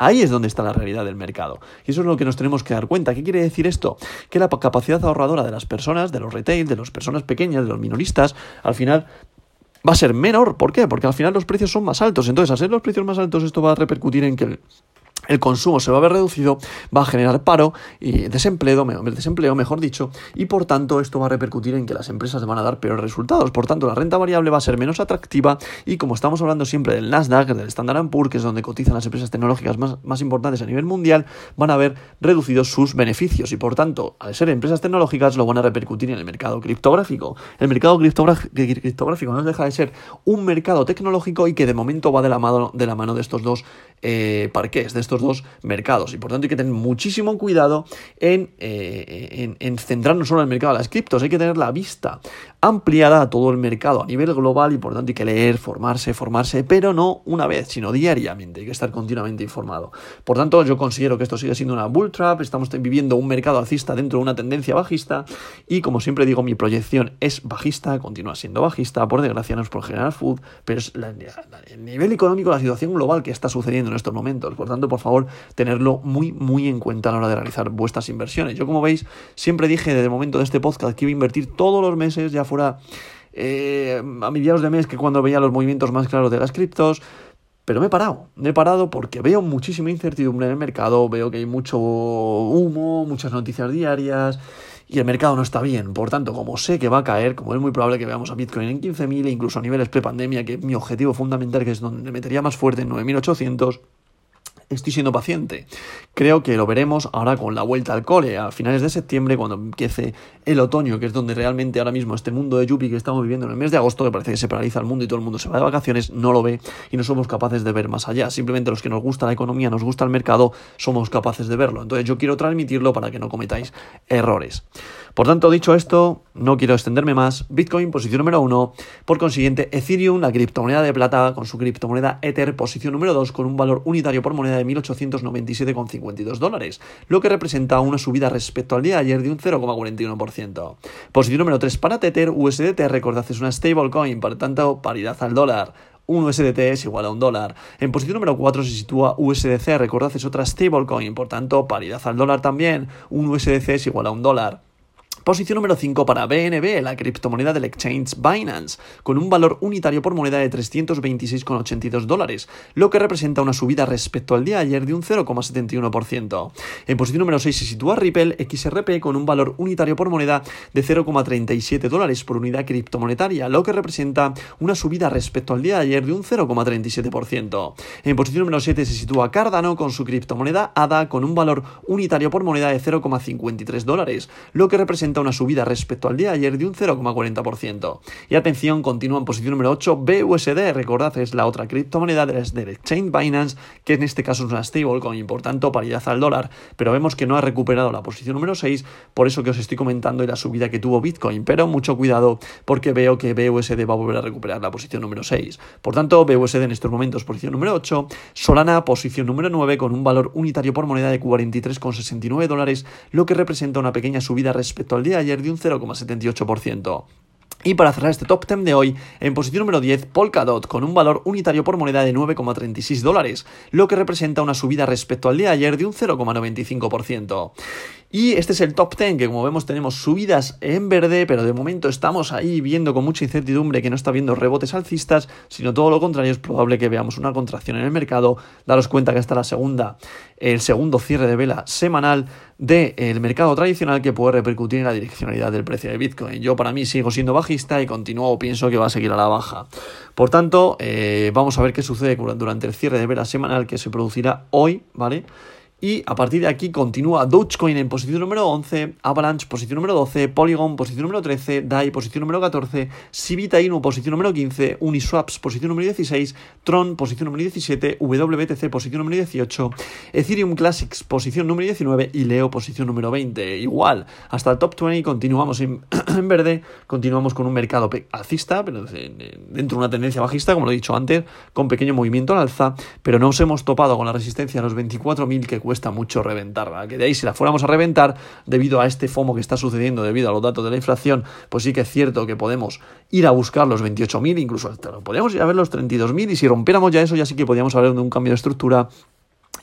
Ahí 0.01 0.23
es 0.23 0.31
donde 0.31 0.47
está 0.47 0.63
la 0.63 0.73
realidad 0.73 1.05
del 1.05 1.15
mercado. 1.15 1.59
Y 1.85 1.91
eso 1.91 2.01
es 2.01 2.07
lo 2.07 2.17
que 2.17 2.25
nos 2.25 2.35
tenemos 2.35 2.63
que 2.63 2.73
dar 2.73 2.87
cuenta. 2.87 3.13
¿Qué 3.13 3.21
quiere 3.21 3.39
decir 3.39 3.67
esto? 3.67 3.97
Que 4.31 4.39
la 4.39 4.49
capacidad 4.49 5.05
ahorradora 5.05 5.43
de 5.43 5.51
las 5.51 5.67
personas, 5.67 6.11
de 6.11 6.19
los 6.19 6.33
retail, 6.33 6.67
de 6.67 6.75
las 6.75 6.89
personas 6.89 7.21
pequeñas, 7.21 7.65
de 7.65 7.69
los 7.69 7.77
minoristas, 7.77 8.35
al 8.63 8.73
final 8.73 9.05
va 9.87 9.93
a 9.93 9.95
ser 9.95 10.15
menor. 10.15 10.57
¿Por 10.57 10.73
qué? 10.73 10.87
Porque 10.87 11.05
al 11.05 11.13
final 11.13 11.35
los 11.35 11.45
precios 11.45 11.71
son 11.71 11.83
más 11.83 12.01
altos. 12.01 12.27
Entonces, 12.27 12.49
al 12.49 12.57
ser 12.57 12.71
los 12.71 12.81
precios 12.81 13.05
más 13.05 13.19
altos, 13.19 13.43
esto 13.43 13.61
va 13.61 13.73
a 13.73 13.75
repercutir 13.75 14.23
en 14.23 14.35
que 14.35 14.45
el 14.45 14.59
el 15.27 15.39
consumo 15.39 15.79
se 15.79 15.91
va 15.91 15.97
a 15.97 16.01
ver 16.01 16.13
reducido, 16.13 16.57
va 16.95 17.01
a 17.01 17.05
generar 17.05 17.43
paro 17.43 17.73
y 17.99 18.27
desempleo, 18.27 18.85
desempleo, 18.85 19.55
mejor 19.55 19.79
dicho, 19.79 20.11
y 20.35 20.45
por 20.45 20.65
tanto 20.65 20.99
esto 20.99 21.19
va 21.19 21.27
a 21.27 21.29
repercutir 21.29 21.75
en 21.75 21.85
que 21.85 21.93
las 21.93 22.09
empresas 22.09 22.45
van 22.45 22.57
a 22.57 22.63
dar 22.63 22.79
peores 22.79 23.01
resultados. 23.01 23.51
Por 23.51 23.67
tanto, 23.67 23.87
la 23.87 23.95
renta 23.95 24.17
variable 24.17 24.49
va 24.49 24.57
a 24.57 24.61
ser 24.61 24.77
menos 24.77 24.99
atractiva 24.99 25.57
y 25.85 25.97
como 25.97 26.15
estamos 26.15 26.41
hablando 26.41 26.65
siempre 26.65 26.95
del 26.95 27.09
Nasdaq, 27.09 27.49
del 27.49 27.67
Standard 27.67 28.09
Poor's, 28.09 28.29
que 28.29 28.37
es 28.37 28.43
donde 28.43 28.61
cotizan 28.61 28.93
las 28.93 29.05
empresas 29.05 29.29
tecnológicas 29.29 29.77
más, 29.77 29.97
más 30.03 30.21
importantes 30.21 30.61
a 30.61 30.65
nivel 30.65 30.85
mundial, 30.85 31.25
van 31.55 31.71
a 31.71 31.77
ver 31.77 31.95
reducidos 32.19 32.71
sus 32.71 32.95
beneficios 32.95 33.51
y 33.51 33.57
por 33.57 33.75
tanto, 33.75 34.15
al 34.19 34.33
ser 34.35 34.49
empresas 34.49 34.81
tecnológicas, 34.81 35.37
lo 35.37 35.45
van 35.45 35.57
a 35.57 35.61
repercutir 35.61 36.09
en 36.09 36.17
el 36.17 36.25
mercado 36.25 36.59
criptográfico. 36.61 37.35
El 37.59 37.67
mercado 37.67 37.99
criptográfico 37.99 39.33
no 39.33 39.43
deja 39.43 39.65
de 39.65 39.71
ser 39.71 39.93
un 40.25 40.45
mercado 40.45 40.85
tecnológico 40.85 41.47
y 41.47 41.53
que 41.53 41.65
de 41.65 41.73
momento 41.73 42.11
va 42.11 42.21
de 42.21 42.29
la 42.29 42.39
mano 42.39 42.71
de, 42.73 42.85
la 42.85 42.95
mano 42.95 43.13
de 43.13 43.21
estos 43.21 43.41
dos 43.41 43.63
eh, 44.01 44.49
parques, 44.53 44.93
de 44.93 44.99
estos 44.99 45.10
dos 45.19 45.43
mercados. 45.63 46.13
Y 46.13 46.17
por 46.17 46.31
tanto 46.31 46.45
hay 46.45 46.49
que 46.49 46.55
tener 46.55 46.71
muchísimo 46.71 47.37
cuidado 47.37 47.85
en, 48.17 48.51
eh, 48.59 49.55
en, 49.59 49.77
centrarnos 49.77 50.27
solo 50.27 50.41
en 50.41 50.45
el 50.45 50.49
mercado 50.49 50.73
de 50.73 50.79
las 50.79 50.89
criptos. 50.89 51.23
Hay 51.23 51.29
que 51.29 51.39
tener 51.39 51.57
la 51.57 51.71
vista 51.71 52.21
ampliada 52.61 53.21
a 53.21 53.29
todo 53.29 53.49
el 53.49 53.57
mercado 53.57 54.03
a 54.03 54.05
nivel 54.05 54.33
global 54.35 54.71
y 54.73 54.77
por 54.77 54.93
tanto 54.93 55.09
hay 55.09 55.15
que 55.15 55.25
leer, 55.25 55.57
formarse, 55.57 56.13
formarse, 56.13 56.63
pero 56.63 56.93
no 56.93 57.23
una 57.25 57.47
vez, 57.47 57.69
sino 57.69 57.91
diariamente. 57.91 58.59
Hay 58.59 58.67
que 58.67 58.71
estar 58.71 58.91
continuamente 58.91 59.43
informado. 59.43 59.91
Por 60.23 60.37
tanto, 60.37 60.63
yo 60.63 60.77
considero 60.77 61.17
que 61.17 61.23
esto 61.23 61.39
sigue 61.39 61.55
siendo 61.55 61.73
una 61.73 61.87
bull 61.87 62.11
trap. 62.11 62.41
Estamos 62.41 62.69
viviendo 62.69 63.15
un 63.15 63.27
mercado 63.27 63.57
alcista 63.57 63.95
dentro 63.95 64.19
de 64.19 64.23
una 64.23 64.35
tendencia 64.35 64.75
bajista 64.75 65.25
y 65.67 65.81
como 65.81 65.99
siempre 65.99 66.27
digo, 66.27 66.43
mi 66.43 66.53
proyección 66.53 67.13
es 67.19 67.41
bajista, 67.43 67.97
continúa 67.97 68.35
siendo 68.35 68.61
bajista. 68.61 69.07
Por 69.07 69.21
desgracia 69.21 69.55
no 69.55 69.63
es 69.63 69.69
por 69.69 69.83
General 69.83 70.11
Food, 70.11 70.41
pero 70.63 70.79
es 70.79 70.93
el 70.93 71.83
nivel 71.83 72.11
económico, 72.11 72.51
la 72.51 72.59
situación 72.59 72.93
global 72.93 73.23
que 73.23 73.31
está 73.31 73.49
sucediendo 73.49 73.89
en 73.89 73.95
estos 73.95 74.13
momentos. 74.13 74.53
Por 74.53 74.67
tanto, 74.67 74.87
por 74.87 74.99
favor, 74.99 75.25
tenerlo 75.55 75.99
muy, 76.03 76.31
muy 76.31 76.67
en 76.67 76.79
cuenta 76.79 77.09
a 77.09 77.13
la 77.13 77.17
hora 77.17 77.27
de 77.27 77.35
realizar 77.35 77.71
vuestras 77.71 78.07
inversiones. 78.09 78.55
Yo, 78.55 78.67
como 78.67 78.81
veis, 78.81 79.07
siempre 79.33 79.67
dije 79.67 79.91
desde 79.91 80.03
el 80.03 80.11
momento 80.11 80.37
de 80.37 80.43
este 80.43 80.59
podcast 80.59 80.95
que 80.95 81.05
iba 81.05 81.09
a 81.09 81.13
invertir 81.13 81.47
todos 81.55 81.81
los 81.81 81.97
meses, 81.97 82.31
ya 82.31 82.45
fuera 82.51 82.79
eh, 83.31 84.01
a 84.21 84.31
mediados 84.31 84.61
de 84.61 84.69
mes, 84.69 84.87
que 84.87 84.97
cuando 84.97 85.21
veía 85.21 85.39
los 85.39 85.53
movimientos 85.53 85.91
más 85.93 86.09
claros 86.09 86.29
de 86.31 86.39
las 86.39 86.51
criptos. 86.51 87.01
Pero 87.63 87.79
me 87.79 87.87
he 87.87 87.89
parado, 87.89 88.27
me 88.35 88.49
he 88.49 88.53
parado 88.53 88.89
porque 88.89 89.21
veo 89.21 89.41
muchísima 89.41 89.89
incertidumbre 89.91 90.47
en 90.47 90.51
el 90.51 90.57
mercado, 90.57 91.07
veo 91.07 91.31
que 91.31 91.37
hay 91.37 91.45
mucho 91.45 91.77
humo, 91.77 93.05
muchas 93.05 93.31
noticias 93.31 93.71
diarias 93.71 94.39
y 94.87 94.99
el 94.99 95.05
mercado 95.05 95.37
no 95.37 95.43
está 95.43 95.61
bien. 95.61 95.93
Por 95.93 96.09
tanto, 96.09 96.33
como 96.33 96.57
sé 96.57 96.79
que 96.79 96.89
va 96.89 96.97
a 96.97 97.03
caer, 97.05 97.35
como 97.35 97.53
es 97.55 97.61
muy 97.61 97.71
probable 97.71 97.97
que 97.97 98.05
veamos 98.05 98.29
a 98.31 98.35
Bitcoin 98.35 98.67
en 98.67 98.81
15.000 98.81 99.25
e 99.25 99.29
incluso 99.29 99.59
a 99.59 99.61
niveles 99.61 99.87
pre-pandemia, 99.87 100.43
que 100.43 100.57
mi 100.57 100.75
objetivo 100.75 101.13
fundamental, 101.13 101.63
que 101.63 101.71
es 101.71 101.79
donde 101.79 102.11
metería 102.11 102.41
más 102.41 102.57
fuerte 102.57 102.81
en 102.81 102.89
9.800, 102.89 103.79
estoy 104.75 104.93
siendo 104.93 105.11
paciente. 105.11 105.65
Creo 106.13 106.43
que 106.43 106.57
lo 106.57 106.65
veremos 106.65 107.09
ahora 107.13 107.37
con 107.37 107.55
la 107.55 107.61
vuelta 107.61 107.93
al 107.93 108.03
cole, 108.03 108.37
a 108.37 108.51
finales 108.51 108.81
de 108.81 108.89
septiembre, 108.89 109.37
cuando 109.37 109.55
empiece 109.55 110.13
el 110.45 110.59
otoño, 110.59 110.99
que 110.99 111.05
es 111.05 111.13
donde 111.13 111.33
realmente 111.33 111.79
ahora 111.79 111.91
mismo 111.91 112.15
este 112.15 112.31
mundo 112.31 112.57
de 112.57 112.65
Yuppie 112.65 112.89
que 112.89 112.95
estamos 112.95 113.21
viviendo 113.23 113.45
en 113.45 113.51
el 113.51 113.57
mes 113.57 113.71
de 113.71 113.77
agosto, 113.77 114.03
que 114.03 114.11
parece 114.11 114.31
que 114.31 114.37
se 114.37 114.47
paraliza 114.47 114.79
el 114.79 114.85
mundo 114.85 115.05
y 115.05 115.07
todo 115.07 115.19
el 115.19 115.23
mundo 115.23 115.39
se 115.39 115.49
va 115.49 115.57
de 115.57 115.63
vacaciones, 115.63 116.11
no 116.11 116.33
lo 116.33 116.41
ve 116.41 116.59
y 116.91 116.97
no 116.97 117.03
somos 117.03 117.27
capaces 117.27 117.63
de 117.63 117.71
ver 117.71 117.87
más 117.87 118.07
allá. 118.07 118.29
Simplemente 118.29 118.71
los 118.71 118.81
que 118.81 118.89
nos 118.89 119.01
gusta 119.01 119.25
la 119.25 119.33
economía, 119.33 119.69
nos 119.69 119.83
gusta 119.83 120.03
el 120.03 120.09
mercado, 120.09 120.51
somos 120.77 121.09
capaces 121.09 121.47
de 121.47 121.55
verlo. 121.55 121.81
Entonces 121.81 122.05
yo 122.05 122.17
quiero 122.17 122.37
transmitirlo 122.37 122.93
para 122.93 123.11
que 123.11 123.19
no 123.19 123.29
cometáis 123.29 123.73
errores. 124.07 124.63
Por 125.13 125.27
tanto, 125.27 125.51
dicho 125.51 125.75
esto, 125.75 126.23
no 126.33 126.57
quiero 126.57 126.73
extenderme 126.73 127.13
más. 127.13 127.45
Bitcoin, 127.49 127.91
posición 127.91 128.19
número 128.19 128.39
uno. 128.39 128.73
Por 129.05 129.17
consiguiente, 129.17 129.69
Ethereum, 129.71 130.21
la 130.21 130.31
criptomoneda 130.31 130.81
de 130.81 130.93
plata, 130.93 131.33
con 131.33 131.45
su 131.45 131.57
criptomoneda 131.57 132.19
Ether, 132.21 132.55
posición 132.55 132.93
número 132.93 133.13
dos, 133.13 133.31
con 133.31 133.45
un 133.45 133.57
valor 133.57 133.81
unitario 133.85 134.21
por 134.21 134.33
moneda 134.33 134.57
de 134.57 134.65
1.897,52 134.65 136.37
dólares, 136.37 136.79
lo 137.07 137.19
que 137.19 137.29
representa 137.29 137.79
una 137.81 137.97
subida 137.97 138.29
respecto 138.29 138.75
al 138.75 138.83
día 138.83 138.95
de 138.95 139.01
ayer 139.01 139.21
de 139.21 139.31
un 139.31 139.37
0,41%. 139.37 140.75
Posición 141.11 141.39
número 141.39 141.59
3 141.59 141.77
para 141.77 141.99
Tether, 141.99 142.29
USDT, 142.29 142.79
recordad, 142.87 143.25
es 143.29 143.39
una 143.39 143.51
stablecoin, 143.51 144.19
por 144.19 144.35
tanto, 144.37 144.81
paridad 144.81 145.17
al 145.21 145.33
dólar 145.33 145.73
un 146.07 146.25
USDT 146.25 146.59
es 146.59 146.83
igual 146.83 147.05
a 147.05 147.09
un 147.09 147.19
dólar. 147.19 147.55
En 147.79 147.91
posición 147.91 148.15
número 148.15 148.37
4 148.37 148.63
se 148.63 148.71
sitúa 148.71 149.15
USDC, 149.17 149.77
recordad 149.77 150.11
es 150.13 150.25
otra 150.25 150.45
stablecoin, 150.45 151.15
por 151.15 151.29
tanto 151.29 151.67
paridad 151.67 152.01
al 152.03 152.17
dólar 152.17 152.41
también, 152.41 152.89
un 153.09 153.27
USDC 153.27 153.69
es 153.69 153.87
igual 153.87 154.07
a 154.07 154.11
un 154.11 154.21
dólar. 154.21 154.70
Posición 155.23 155.57
número 155.57 155.75
5 155.75 156.03
para 156.03 156.25
BNB, 156.25 156.81
la 156.81 156.95
criptomoneda 156.95 157.53
del 157.53 157.65
exchange 157.65 158.15
Binance, 158.17 158.79
con 159.03 159.19
un 159.19 159.29
valor 159.29 159.59
unitario 159.61 160.01
por 160.01 160.15
moneda 160.15 160.39
de 160.39 160.49
326,82 160.49 162.05
dólares, 162.05 162.49
lo 162.73 162.89
que 162.89 162.97
representa 162.97 163.43
una 163.43 163.53
subida 163.53 163.85
respecto 163.85 164.33
al 164.33 164.43
día 164.43 164.57
de 164.57 164.63
ayer 164.63 164.87
de 164.87 164.95
un 164.95 165.03
0,71%. 165.03 166.51
En 166.87 166.97
posición 166.97 167.19
número 167.19 167.37
6 167.37 167.55
se 167.55 167.65
sitúa 167.65 167.97
Ripple 167.97 168.35
XRP 168.49 168.99
con 168.99 169.15
un 169.15 169.27
valor 169.27 169.53
unitario 169.59 169.95
por 169.95 170.09
moneda 170.09 170.41
de 170.73 170.83
0,37 170.83 171.87
dólares 171.87 172.23
por 172.23 172.37
unidad 172.37 172.65
criptomonetaria, 172.65 173.47
lo 173.47 173.61
que 173.61 173.73
representa 173.73 174.33
una 174.59 174.73
subida 174.73 175.11
respecto 175.11 175.53
al 175.53 175.61
día 175.61 175.75
de 175.75 175.81
ayer 175.81 176.03
de 176.03 176.13
un 176.13 176.23
0,37%. 176.23 177.73
En 178.05 178.15
posición 178.15 178.39
número 178.39 178.59
7 178.59 178.85
se 178.87 178.93
sitúa 178.95 179.29
Cardano 179.29 179.75
con 179.75 179.91
su 179.91 180.03
criptomoneda 180.03 180.71
ADA 180.73 181.09
con 181.09 181.23
un 181.23 181.35
valor 181.35 181.61
unitario 181.85 182.31
por 182.31 182.43
moneda 182.43 182.69
de 182.69 182.81
0,53 182.81 183.83
dólares, 183.83 184.27
lo 184.53 184.67
que 184.67 184.77
representa 184.77 185.11
una 185.21 185.31
subida 185.31 185.65
respecto 185.65 186.07
al 186.07 186.17
día 186.17 186.29
de 186.29 186.35
ayer 186.35 186.57
de 186.57 186.65
un 186.65 186.73
0,40%. 186.73 187.99
Y 188.29 188.35
atención, 188.35 188.81
continúa 188.81 189.19
en 189.19 189.25
posición 189.25 189.51
número 189.51 189.71
8 189.71 189.95
BUSD, 189.97 190.73
recordad, 190.73 191.17
es 191.17 191.33
la 191.33 191.45
otra 191.45 191.67
criptomoneda 191.67 192.25
del 192.25 192.69
exchange 192.69 193.11
Binance, 193.11 193.57
que 193.83 193.93
en 193.93 194.03
este 194.03 194.23
caso 194.23 194.45
es 194.45 194.51
una 194.51 194.63
stablecoin, 194.63 195.27
por 195.27 195.41
tanto 195.41 195.71
paridad 195.71 196.03
al 196.07 196.19
dólar, 196.19 196.49
pero 196.75 196.91
vemos 196.91 197.15
que 197.15 197.27
no 197.27 197.37
ha 197.37 197.41
recuperado 197.41 197.91
la 197.91 198.03
posición 198.03 198.35
número 198.35 198.55
6, 198.55 198.85
por 199.13 199.27
eso 199.27 199.43
que 199.43 199.51
os 199.51 199.57
estoy 199.57 199.77
comentando 199.77 200.23
y 200.23 200.27
la 200.27 200.35
subida 200.35 200.69
que 200.69 200.79
tuvo 200.79 201.01
Bitcoin, 201.01 201.43
pero 201.43 201.67
mucho 201.67 201.95
cuidado 201.97 202.39
porque 202.65 202.93
veo 202.93 203.17
que 203.17 203.33
BUSD 203.33 203.87
va 203.89 203.93
a 203.93 203.97
volver 203.97 204.17
a 204.17 204.21
recuperar 204.21 204.61
la 204.61 204.71
posición 204.71 205.01
número 205.01 205.23
6. 205.23 205.59
Por 205.81 205.93
tanto, 205.93 206.25
BUSD 206.25 206.63
en 206.63 206.71
estos 206.71 206.91
momentos 206.91 207.23
posición 207.23 207.53
número 207.53 207.73
8, 207.73 208.07
Solana 208.33 208.85
posición 208.85 209.27
número 209.27 209.49
9 209.49 209.77
con 209.77 209.93
un 209.93 210.03
valor 210.03 210.31
unitario 210.33 210.73
por 210.73 210.85
moneda 210.85 211.11
de 211.11 211.19
43,69 211.19 212.47
dólares, 212.47 212.85
lo 213.11 213.25
que 213.25 213.33
representa 213.33 213.79
una 213.79 213.93
pequeña 213.93 214.21
subida 214.21 214.53
respecto 214.53 214.95
al 214.95 215.00
día 215.03 215.15
de 215.15 215.21
ayer 215.21 215.41
de 215.41 215.51
un 215.51 215.57
0,78%. 215.57 217.05
Y 217.63 217.75
para 217.75 217.93
cerrar 217.93 218.09
este 218.09 218.25
top 218.25 218.47
10 218.47 218.65
de 218.65 218.73
hoy, 218.73 218.95
en 219.19 219.35
posición 219.35 219.59
número 219.59 219.81
10, 219.81 220.07
Polkadot, 220.07 220.65
con 220.65 220.83
un 220.83 220.95
valor 220.95 221.21
unitario 221.25 221.63
por 221.63 221.77
moneda 221.77 222.03
de 222.03 222.13
9,36 222.13 223.01
dólares, 223.01 223.45
lo 223.69 223.87
que 223.87 223.95
representa 223.95 224.41
una 224.41 224.55
subida 224.55 224.87
respecto 224.87 225.29
al 225.29 225.37
día 225.37 225.49
de 225.49 225.53
ayer 225.53 225.77
de 225.77 225.85
un 225.85 225.93
0,95%. 225.93 227.51
Y 228.13 228.33
este 228.33 228.51
es 228.51 228.59
el 228.59 228.73
top 228.73 228.97
10, 228.97 229.17
que 229.17 229.27
como 229.27 229.43
vemos 229.43 229.65
tenemos 229.65 229.95
subidas 229.95 230.57
en 230.59 230.89
verde, 230.89 231.25
pero 231.25 231.43
de 231.43 231.53
momento 231.53 231.87
estamos 231.87 232.33
ahí 232.33 232.59
viendo 232.59 232.93
con 232.93 233.05
mucha 233.05 233.23
incertidumbre 233.23 233.81
que 233.81 233.89
no 233.89 233.95
está 233.95 234.11
viendo 234.11 234.35
rebotes 234.35 234.73
alcistas, 234.73 235.29
sino 235.47 235.73
todo 235.73 235.89
lo 235.89 236.01
contrario, 236.01 236.31
es 236.31 236.37
probable 236.37 236.77
que 236.77 236.89
veamos 236.89 237.17
una 237.17 237.31
contracción 237.31 237.77
en 237.77 237.85
el 237.85 237.91
mercado. 237.91 238.35
Daros 238.65 238.89
cuenta 238.89 239.13
que 239.13 239.19
es 239.19 239.29
la 239.31 239.45
segunda, 239.45 239.97
el 240.37 240.59
segundo 240.59 240.99
cierre 240.99 241.27
de 241.27 241.37
vela 241.37 241.63
semanal 241.67 242.25
del 242.61 243.19
mercado 243.21 243.55
tradicional 243.55 244.03
que 244.03 244.13
puede 244.13 244.33
repercutir 244.33 244.77
en 244.77 244.85
la 244.85 244.93
direccionalidad 244.93 245.51
del 245.51 245.63
precio 245.63 245.89
de 245.89 245.97
Bitcoin. 245.97 246.43
Yo 246.43 246.55
para 246.55 246.71
mí 246.71 246.85
sigo 246.85 247.09
siendo 247.09 247.33
bajista 247.33 247.81
y 247.81 247.87
continúo 247.87 248.37
pienso 248.37 248.69
que 248.69 248.77
va 248.77 248.85
a 248.85 248.89
seguir 248.91 249.11
a 249.11 249.15
la 249.15 249.27
baja. 249.27 249.65
Por 250.13 250.29
tanto, 250.29 250.77
eh, 250.79 251.31
vamos 251.33 251.57
a 251.57 251.63
ver 251.63 251.73
qué 251.73 251.81
sucede 251.81 252.15
durante 252.15 252.67
el 252.67 252.75
cierre 252.75 252.99
de 252.99 253.07
vela 253.07 253.25
semanal 253.25 253.65
que 253.65 253.79
se 253.79 253.89
producirá 253.89 254.45
hoy, 254.51 254.83
¿vale? 254.93 255.25
Y 255.83 256.03
a 256.05 256.13
partir 256.13 256.41
de 256.41 256.47
aquí 256.47 256.69
continúa 256.69 257.25
Dogecoin 257.25 257.75
en 257.75 257.89
posición 257.89 258.19
número 258.19 258.47
11, 258.47 258.93
Avalanche 259.01 259.47
posición 259.47 259.77
número 259.77 259.95
12, 259.95 260.29
Polygon 260.29 260.75
posición 260.75 261.01
número 261.01 261.23
13, 261.23 261.63
DAI 261.63 261.89
posición 261.89 262.21
número 262.21 262.39
14, 262.39 262.87
Civita 263.11 263.59
Inu 263.59 263.81
posición 263.81 264.11
número 264.11 264.31
15, 264.31 264.77
Uniswaps 264.79 265.39
posición 265.39 265.69
número 265.69 265.85
16, 265.85 266.35
Tron 266.63 266.95
posición 266.95 267.25
número 267.25 267.41
17, 267.41 267.97
WBTC 267.99 268.69
posición 268.69 268.99
número 268.99 269.15
18, 269.15 269.71
Ethereum 270.13 270.53
Classics 270.53 271.03
posición 271.03 271.47
número 271.47 271.65
19 271.65 272.11
y 272.13 272.25
Leo 272.25 272.51
posición 272.51 272.85
número 272.85 273.09
20. 273.09 273.57
Igual, 273.57 274.05
hasta 274.29 274.51
el 274.51 274.59
top 274.59 274.79
20 274.79 275.01
continuamos 275.01 275.61
en, 275.61 275.81
verde, 276.27 276.61
continuamos 276.85 277.33
con 277.33 277.47
un 277.47 277.53
mercado 277.53 277.89
alcista, 278.11 278.63
pero 278.63 278.83
dentro 278.83 279.77
de 279.77 279.77
una 279.77 279.89
tendencia 279.89 280.21
bajista, 280.21 280.53
como 280.53 280.67
lo 280.67 280.73
he 280.73 280.75
dicho 280.75 280.95
antes, 280.95 281.23
con 281.53 281.67
pequeño 281.67 281.95
movimiento 281.95 282.33
al 282.33 282.41
alza, 282.41 282.75
pero 283.01 283.17
nos 283.17 283.39
hemos 283.39 283.65
topado 283.65 283.97
con 283.97 284.05
la 284.05 284.13
resistencia 284.13 284.59
a 284.59 284.63
los 284.63 284.75
24.000 284.75 285.47
que 285.47 285.59
cuesta 285.59 285.70
mucho 285.91 286.23
reventarla. 286.23 286.87
Que 286.87 286.97
de 286.97 287.05
ahí, 287.05 287.15
si 287.15 287.25
la 287.25 287.33
fuéramos 287.33 287.63
a 287.63 287.67
reventar, 287.67 288.15
debido 288.45 288.81
a 288.81 288.85
este 288.85 289.07
FOMO 289.07 289.33
que 289.35 289.41
está 289.41 289.57
sucediendo, 289.57 290.03
debido 290.03 290.29
a 290.29 290.31
los 290.31 290.41
datos 290.41 290.63
de 290.63 290.69
la 290.69 290.75
inflación, 290.75 291.23
pues 291.49 291.63
sí 291.63 291.73
que 291.73 291.81
es 291.81 291.89
cierto 291.89 292.25
que 292.25 292.35
podemos 292.35 292.79
ir 293.09 293.27
a 293.27 293.31
buscar 293.31 293.67
los 293.67 293.83
28.000, 293.83 294.39
incluso 294.39 294.69
hasta 294.69 294.91
podríamos 294.99 295.33
ir 295.33 295.41
a 295.41 295.45
ver 295.45 295.55
los 295.55 295.71
32.000, 295.71 296.31
y 296.31 296.35
si 296.35 296.47
rompiéramos 296.47 296.91
ya 296.91 297.01
eso, 297.01 297.15
ya 297.15 297.25
sí 297.25 297.35
que 297.35 297.45
podríamos 297.45 297.75
hablar 297.75 297.93
de 297.93 298.01
un 298.01 298.09
cambio 298.09 298.31
de 298.31 298.35
estructura 298.35 298.89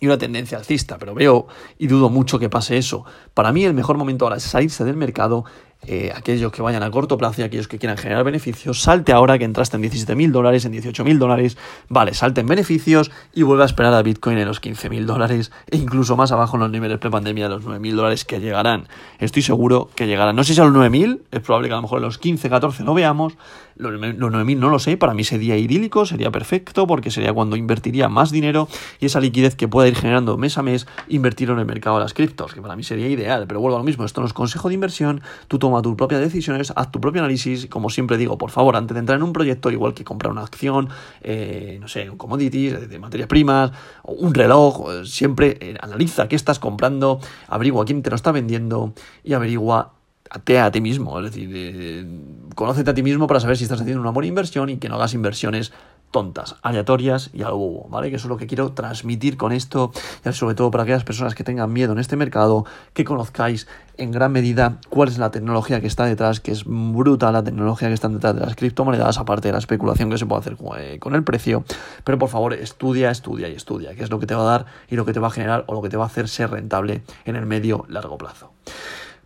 y 0.01 0.07
una 0.07 0.19
tendencia 0.19 0.59
alcista, 0.59 0.97
pero 0.99 1.15
veo 1.15 1.47
y 1.79 1.87
dudo 1.87 2.09
mucho 2.09 2.39
que 2.39 2.49
pase 2.49 2.79
eso. 2.79 3.05
Para 3.35 3.53
mí 3.53 3.65
el 3.65 3.75
mejor 3.75 3.97
momento 3.99 4.25
ahora 4.25 4.37
es 4.37 4.45
salirse 4.45 4.85
del 4.85 4.97
mercado 4.97 5.45
eh, 5.87 6.13
aquellos 6.15 6.53
que 6.53 6.61
vayan 6.61 6.83
a 6.83 6.91
corto 6.91 7.17
plazo 7.17 7.41
y 7.41 7.45
aquellos 7.45 7.69
que 7.69 7.79
quieran 7.79 7.97
generar 7.97 8.25
beneficios, 8.25 8.83
salte 8.83 9.13
ahora 9.13 9.39
que 9.39 9.45
entraste 9.45 9.77
en 9.77 9.83
17.000 9.85 10.31
dólares, 10.33 10.65
en 10.65 10.73
18.000 10.73 11.19
dólares, 11.19 11.57
vale, 11.89 12.15
salte 12.15 12.41
en 12.41 12.47
beneficios 12.47 13.11
y 13.33 13.43
vuelve 13.43 13.63
a 13.63 13.67
esperar 13.67 13.95
a 13.95 14.03
Bitcoin 14.03 14.39
en 14.39 14.49
los 14.49 14.61
15.000 14.61 15.05
dólares 15.05 15.51
e 15.71 15.77
incluso 15.77 16.17
más 16.17 16.33
abajo 16.33 16.57
en 16.57 16.63
los 16.63 16.71
niveles 16.71 16.99
pre-pandemia 16.99 17.45
de 17.45 17.51
los 17.51 17.65
9.000 17.65 17.95
dólares 17.95 18.25
que 18.25 18.41
llegarán. 18.41 18.89
Estoy 19.19 19.43
seguro 19.43 19.89
que 19.95 20.07
llegarán. 20.07 20.37
No 20.37 20.45
sé 20.45 20.55
si 20.55 20.61
a 20.61 20.65
los 20.65 20.75
9.000, 20.75 21.21
es 21.31 21.41
probable 21.41 21.69
que 21.69 21.75
a 21.75 21.77
lo 21.77 21.83
mejor 21.83 21.99
en 21.99 22.05
los 22.05 22.19
15, 22.19 22.51
14 22.51 22.85
no 22.85 22.93
veamos, 22.93 23.35
los 23.79 23.93
9.000 23.93 24.59
no 24.59 24.69
lo 24.69 24.79
sé, 24.79 24.97
para 24.97 25.15
mí 25.15 25.25
sería 25.25 25.57
idílico, 25.57 26.05
sería 26.05 26.31
perfecto 26.31 26.87
porque 26.87 27.11
sería 27.11 27.33
cuando 27.33 27.57
invertiría 27.57 28.09
más 28.09 28.31
dinero 28.31 28.69
y 29.01 29.07
esa 29.07 29.21
liquidez 29.21 29.55
que 29.55 29.69
pueda 29.69 29.89
ir 29.89 29.95
generando 29.95 30.37
mes 30.37 30.59
a 30.59 30.63
mes, 30.63 30.87
invertirlo 31.09 31.55
en 31.55 31.61
el 31.61 31.67
mercado 31.67 31.97
de 31.97 32.03
las 32.03 32.13
criptos, 32.13 32.53
que 32.53 32.61
para 32.61 32.77
mí 32.77 32.83
sería 32.83 33.09
ideal, 33.09 33.47
pero 33.47 33.61
vuelvo 33.61 33.77
a 33.77 33.81
lo 33.81 33.85
mismo, 33.85 34.05
esto 34.05 34.21
no 34.21 34.27
es 34.27 34.33
consejo 34.33 34.69
de 34.69 34.75
inversión, 34.75 35.23
tú 35.47 35.59
toma 35.69 35.83
tus 35.83 35.95
propias 35.97 36.23
decisiones, 36.23 36.73
haz 36.75 36.91
tu 36.91 36.99
propio 37.01 37.21
análisis. 37.21 37.67
Como 37.67 37.91
siempre 37.91 38.17
digo, 38.17 38.39
por 38.39 38.51
favor, 38.51 38.75
antes 38.77 38.95
de 38.95 39.01
entrar 39.01 39.17
en 39.19 39.23
un 39.23 39.35
proyecto, 39.35 39.71
igual 39.71 39.93
que 39.93 40.03
comprar 40.03 40.33
una 40.33 40.43
acción, 40.43 40.89
eh, 41.21 41.77
no 41.81 41.89
sé, 41.89 42.09
un 42.09 42.17
commodities, 42.17 42.89
de 42.89 42.99
materias 42.99 43.29
primas, 43.29 43.73
un 44.05 44.33
reloj, 44.33 44.91
eh, 44.91 45.03
siempre 45.05 45.59
eh, 45.61 45.77
analiza 45.81 46.27
qué 46.27 46.37
estás 46.37 46.59
comprando, 46.59 47.21
averigua 47.49 47.85
quién 47.85 48.03
te 48.03 48.09
lo 48.09 48.17
está 48.17 48.33
vendiendo 48.33 48.95
y 49.23 49.35
averigua 49.35 49.93
a, 50.31 50.65
a 50.65 50.71
ti 50.71 50.81
mismo. 50.81 51.21
Es 51.21 51.33
decir, 51.33 52.07
conócete 52.55 52.91
a 52.91 52.95
ti 52.95 53.03
mismo 53.03 53.27
para 53.27 53.41
saber 53.41 53.59
si 53.59 53.65
estás 53.65 53.81
haciendo 53.81 54.01
una 54.01 54.11
buena 54.11 54.29
inversión 54.29 54.71
y 54.71 54.79
que 54.79 54.89
no 54.89 54.95
hagas 54.95 55.13
inversiones 55.13 55.73
tontas, 56.11 56.57
aleatorias 56.63 57.31
y 57.33 57.43
algo 57.43 57.59
bobo, 57.59 57.89
¿vale? 57.89 58.11
Que 58.11 58.17
eso 58.17 58.27
es 58.27 58.31
lo 58.31 58.37
que 58.37 58.47
quiero 58.47 58.73
transmitir 58.73 59.37
con 59.37 59.53
esto, 59.53 59.93
y 60.25 60.33
sobre 60.33 60.55
todo 60.55 60.71
para 60.71 60.85
aquellas 60.85 61.05
personas 61.05 61.35
que 61.35 61.45
tengan 61.45 61.73
miedo 61.73 61.93
en 61.93 61.99
este 61.99 62.17
mercado, 62.17 62.65
que 62.95 63.05
conozcáis 63.05 63.67
en 63.99 64.13
gran 64.13 64.33
medida 64.33 64.79
cuál 64.89 65.09
es 65.09 65.19
la 65.19 65.31
tecnología 65.31 65.81
que 65.81 65.87
está 65.87 66.05
detrás, 66.05 66.41
que 66.41 66.53
es 66.53 66.65
brutal 66.65 67.33
la 67.33 67.45
tecnología 67.45 67.89
que 67.89 67.95
está 67.95 68.09
detrás 68.09 68.35
de 68.35 68.41
las 68.41 68.55
criptomonedas, 68.55 69.19
aparte 69.19 69.49
de 69.49 69.53
la 69.53 69.59
especulación 69.59 70.09
que 70.11 70.19
se 70.19 70.27
puede 70.27 70.41
hacer 70.41 70.57
eh, 70.79 70.99
con 70.99 71.15
el 71.15 71.25
precio, 71.25 71.65
pero 72.05 72.19
por 72.19 72.29
favor 72.29 72.55
estudia, 72.55 73.11
estudia 73.11 73.49
y 73.49 73.55
estudia, 73.55 73.95
que 73.95 74.05
es 74.05 74.11
lo 74.11 74.19
que 74.19 74.27
te 74.27 74.35
va 74.35 74.43
a 74.43 74.59
dar 74.59 74.67
y 74.89 74.97
lo 74.97 75.05
que 75.05 75.13
te 75.13 75.21
va 75.21 75.29
a 75.29 75.31
generar 75.31 75.65
o 75.67 75.75
lo 75.75 75.83
que 75.83 75.89
te 75.89 75.97
va 75.97 76.05
a 76.05 76.07
hacer 76.07 76.29
ser 76.29 76.51
rentable 76.51 77.03
en 77.25 77.37
el 77.37 77.47
medio 77.47 77.85
largo 77.89 78.17
plazo. 78.17 78.53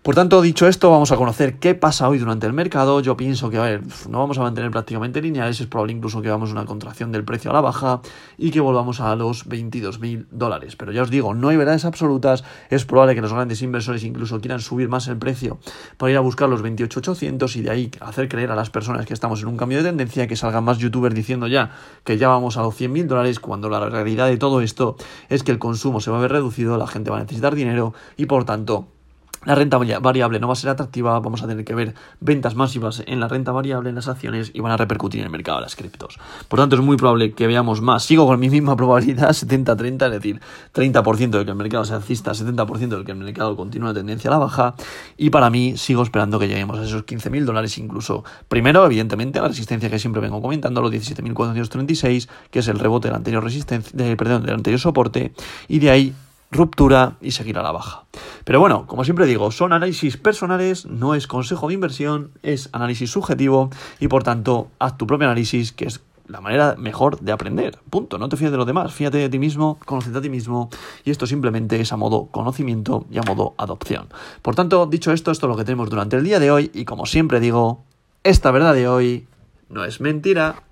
Por 0.02 0.16
tanto, 0.16 0.42
dicho 0.42 0.66
esto, 0.66 0.90
vamos 0.90 1.12
a 1.12 1.16
conocer 1.16 1.60
qué 1.60 1.76
pasa 1.76 2.08
hoy 2.08 2.18
durante 2.18 2.44
el 2.48 2.52
mercado. 2.52 2.98
Yo 2.98 3.16
pienso 3.16 3.50
que, 3.50 3.80
no 4.08 4.18
vamos 4.18 4.36
a 4.36 4.42
mantener 4.42 4.72
prácticamente 4.72 5.22
lineales, 5.22 5.60
es 5.60 5.68
probable 5.68 5.92
incluso 5.92 6.20
que 6.20 6.28
vamos 6.28 6.50
a 6.50 6.54
una 6.54 6.64
contracción 6.64 7.12
del 7.12 7.22
precio 7.22 7.52
a 7.52 7.54
la 7.54 7.60
baja 7.60 8.00
y 8.36 8.50
que 8.50 8.58
volvamos 8.58 8.98
a 8.98 9.14
los 9.14 9.48
22.000 9.48 10.26
dólares. 10.32 10.74
Pero 10.74 10.90
ya 10.90 11.02
os 11.02 11.10
digo, 11.10 11.34
no 11.34 11.50
hay 11.50 11.56
verdades 11.56 11.84
absolutas, 11.84 12.42
es 12.68 12.84
probable 12.84 13.14
que 13.14 13.20
los 13.20 13.32
grandes 13.32 13.62
inversores 13.62 14.02
incluso 14.02 14.40
quieran 14.40 14.58
subir 14.58 14.88
más 14.88 15.06
el 15.06 15.18
precio 15.18 15.60
para 15.98 16.10
ir 16.10 16.16
a 16.16 16.20
buscar 16.20 16.48
los 16.48 16.64
28.800 16.64 17.54
y 17.54 17.60
de 17.60 17.70
ahí 17.70 17.90
hacer 18.00 18.28
creer 18.28 18.50
a 18.50 18.56
las 18.56 18.70
personas 18.70 19.06
que 19.06 19.14
estamos 19.14 19.40
en 19.42 19.46
un 19.46 19.56
cambio 19.56 19.78
de 19.78 19.84
tendencia, 19.84 20.26
que 20.26 20.34
salgan 20.34 20.64
más 20.64 20.78
youtubers 20.78 21.14
diciendo 21.14 21.46
ya 21.46 21.70
que 22.02 22.18
ya 22.18 22.26
vamos 22.26 22.56
a 22.56 22.62
los 22.62 22.74
100.000 22.74 23.06
dólares, 23.06 23.38
cuando 23.38 23.68
la 23.68 23.88
realidad 23.88 24.26
de 24.26 24.36
todo 24.36 24.62
esto 24.62 24.96
es 25.28 25.44
que 25.44 25.52
el 25.52 25.60
consumo 25.60 26.00
se 26.00 26.10
va 26.10 26.18
a 26.18 26.22
ver 26.22 26.32
reducido, 26.32 26.76
la 26.76 26.88
gente 26.88 27.12
va 27.12 27.18
a 27.18 27.20
necesitar 27.20 27.54
dinero 27.54 27.94
y 28.16 28.26
por 28.26 28.44
tanto 28.44 28.88
la 29.44 29.54
renta 29.54 29.78
variable 29.78 30.38
no 30.38 30.46
va 30.46 30.52
a 30.52 30.56
ser 30.56 30.70
atractiva, 30.70 31.18
vamos 31.18 31.42
a 31.42 31.48
tener 31.48 31.64
que 31.64 31.74
ver 31.74 31.94
ventas 32.20 32.54
masivas 32.54 33.02
en 33.06 33.20
la 33.20 33.28
renta 33.28 33.52
variable, 33.52 33.88
en 33.88 33.96
las 33.96 34.08
acciones 34.08 34.50
y 34.54 34.60
van 34.60 34.72
a 34.72 34.76
repercutir 34.76 35.20
en 35.20 35.26
el 35.26 35.32
mercado 35.32 35.58
de 35.58 35.62
las 35.62 35.76
criptos. 35.76 36.18
Por 36.48 36.60
tanto, 36.60 36.76
es 36.76 36.82
muy 36.82 36.96
probable 36.96 37.32
que 37.32 37.46
veamos 37.46 37.80
más. 37.80 38.04
Sigo 38.04 38.26
con 38.26 38.38
mi 38.38 38.50
misma 38.50 38.76
probabilidad, 38.76 39.28
70-30, 39.30 40.06
es 40.06 40.12
decir, 40.12 40.40
30% 40.74 41.30
de 41.30 41.44
que 41.44 41.50
el 41.50 41.56
mercado 41.56 41.84
sea 41.84 41.96
alcista, 41.96 42.32
70% 42.32 42.98
de 42.98 43.04
que 43.04 43.12
el 43.12 43.18
mercado 43.18 43.56
continúe 43.56 43.86
la 43.86 43.94
tendencia 43.94 44.30
a 44.30 44.32
la 44.32 44.38
baja. 44.38 44.74
Y 45.16 45.30
para 45.30 45.50
mí, 45.50 45.76
sigo 45.76 46.02
esperando 46.02 46.38
que 46.38 46.48
lleguemos 46.48 46.78
a 46.78 46.84
esos 46.84 47.04
15.000 47.04 47.44
dólares 47.44 47.78
incluso. 47.78 48.24
Primero, 48.48 48.84
evidentemente, 48.86 49.38
a 49.38 49.42
la 49.42 49.48
resistencia 49.48 49.90
que 49.90 49.98
siempre 49.98 50.22
vengo 50.22 50.40
comentando, 50.40 50.80
los 50.80 50.92
17.436, 50.92 52.28
que 52.50 52.60
es 52.60 52.68
el 52.68 52.78
rebote 52.78 53.08
del 53.08 53.16
anterior, 53.16 53.42
resistencia, 53.42 54.16
perdón, 54.16 54.42
del 54.44 54.54
anterior 54.54 54.80
soporte. 54.80 55.32
Y 55.68 55.78
de 55.78 55.90
ahí 55.90 56.14
ruptura 56.52 57.16
y 57.20 57.32
seguir 57.32 57.58
a 57.58 57.62
la 57.62 57.72
baja. 57.72 58.04
Pero 58.44 58.60
bueno, 58.60 58.86
como 58.86 59.04
siempre 59.04 59.26
digo, 59.26 59.50
son 59.50 59.72
análisis 59.72 60.16
personales, 60.16 60.86
no 60.86 61.14
es 61.14 61.26
consejo 61.26 61.68
de 61.68 61.74
inversión, 61.74 62.30
es 62.42 62.68
análisis 62.72 63.10
subjetivo 63.10 63.70
y 63.98 64.08
por 64.08 64.22
tanto 64.22 64.68
haz 64.78 64.96
tu 64.96 65.06
propio 65.06 65.26
análisis, 65.26 65.72
que 65.72 65.86
es 65.86 66.00
la 66.28 66.40
manera 66.40 66.76
mejor 66.78 67.20
de 67.20 67.32
aprender. 67.32 67.78
Punto. 67.90 68.18
No 68.18 68.28
te 68.28 68.36
fíes 68.36 68.50
de 68.50 68.56
los 68.56 68.66
demás, 68.66 68.92
fíjate 68.92 69.18
de 69.18 69.28
ti 69.28 69.38
mismo, 69.38 69.78
conocete 69.84 70.18
a 70.18 70.20
ti 70.20 70.30
mismo 70.30 70.70
y 71.04 71.10
esto 71.10 71.26
simplemente 71.26 71.80
es 71.80 71.92
a 71.92 71.96
modo 71.96 72.26
conocimiento 72.30 73.06
y 73.10 73.18
a 73.18 73.22
modo 73.22 73.54
adopción. 73.58 74.08
Por 74.42 74.54
tanto, 74.54 74.86
dicho 74.86 75.12
esto, 75.12 75.30
esto 75.30 75.46
es 75.46 75.50
lo 75.50 75.56
que 75.56 75.64
tenemos 75.64 75.90
durante 75.90 76.16
el 76.16 76.24
día 76.24 76.38
de 76.38 76.50
hoy 76.50 76.70
y 76.74 76.84
como 76.84 77.06
siempre 77.06 77.40
digo, 77.40 77.82
esta 78.24 78.50
verdad 78.50 78.74
de 78.74 78.88
hoy 78.88 79.26
no 79.68 79.84
es 79.84 80.00
mentira. 80.00 80.62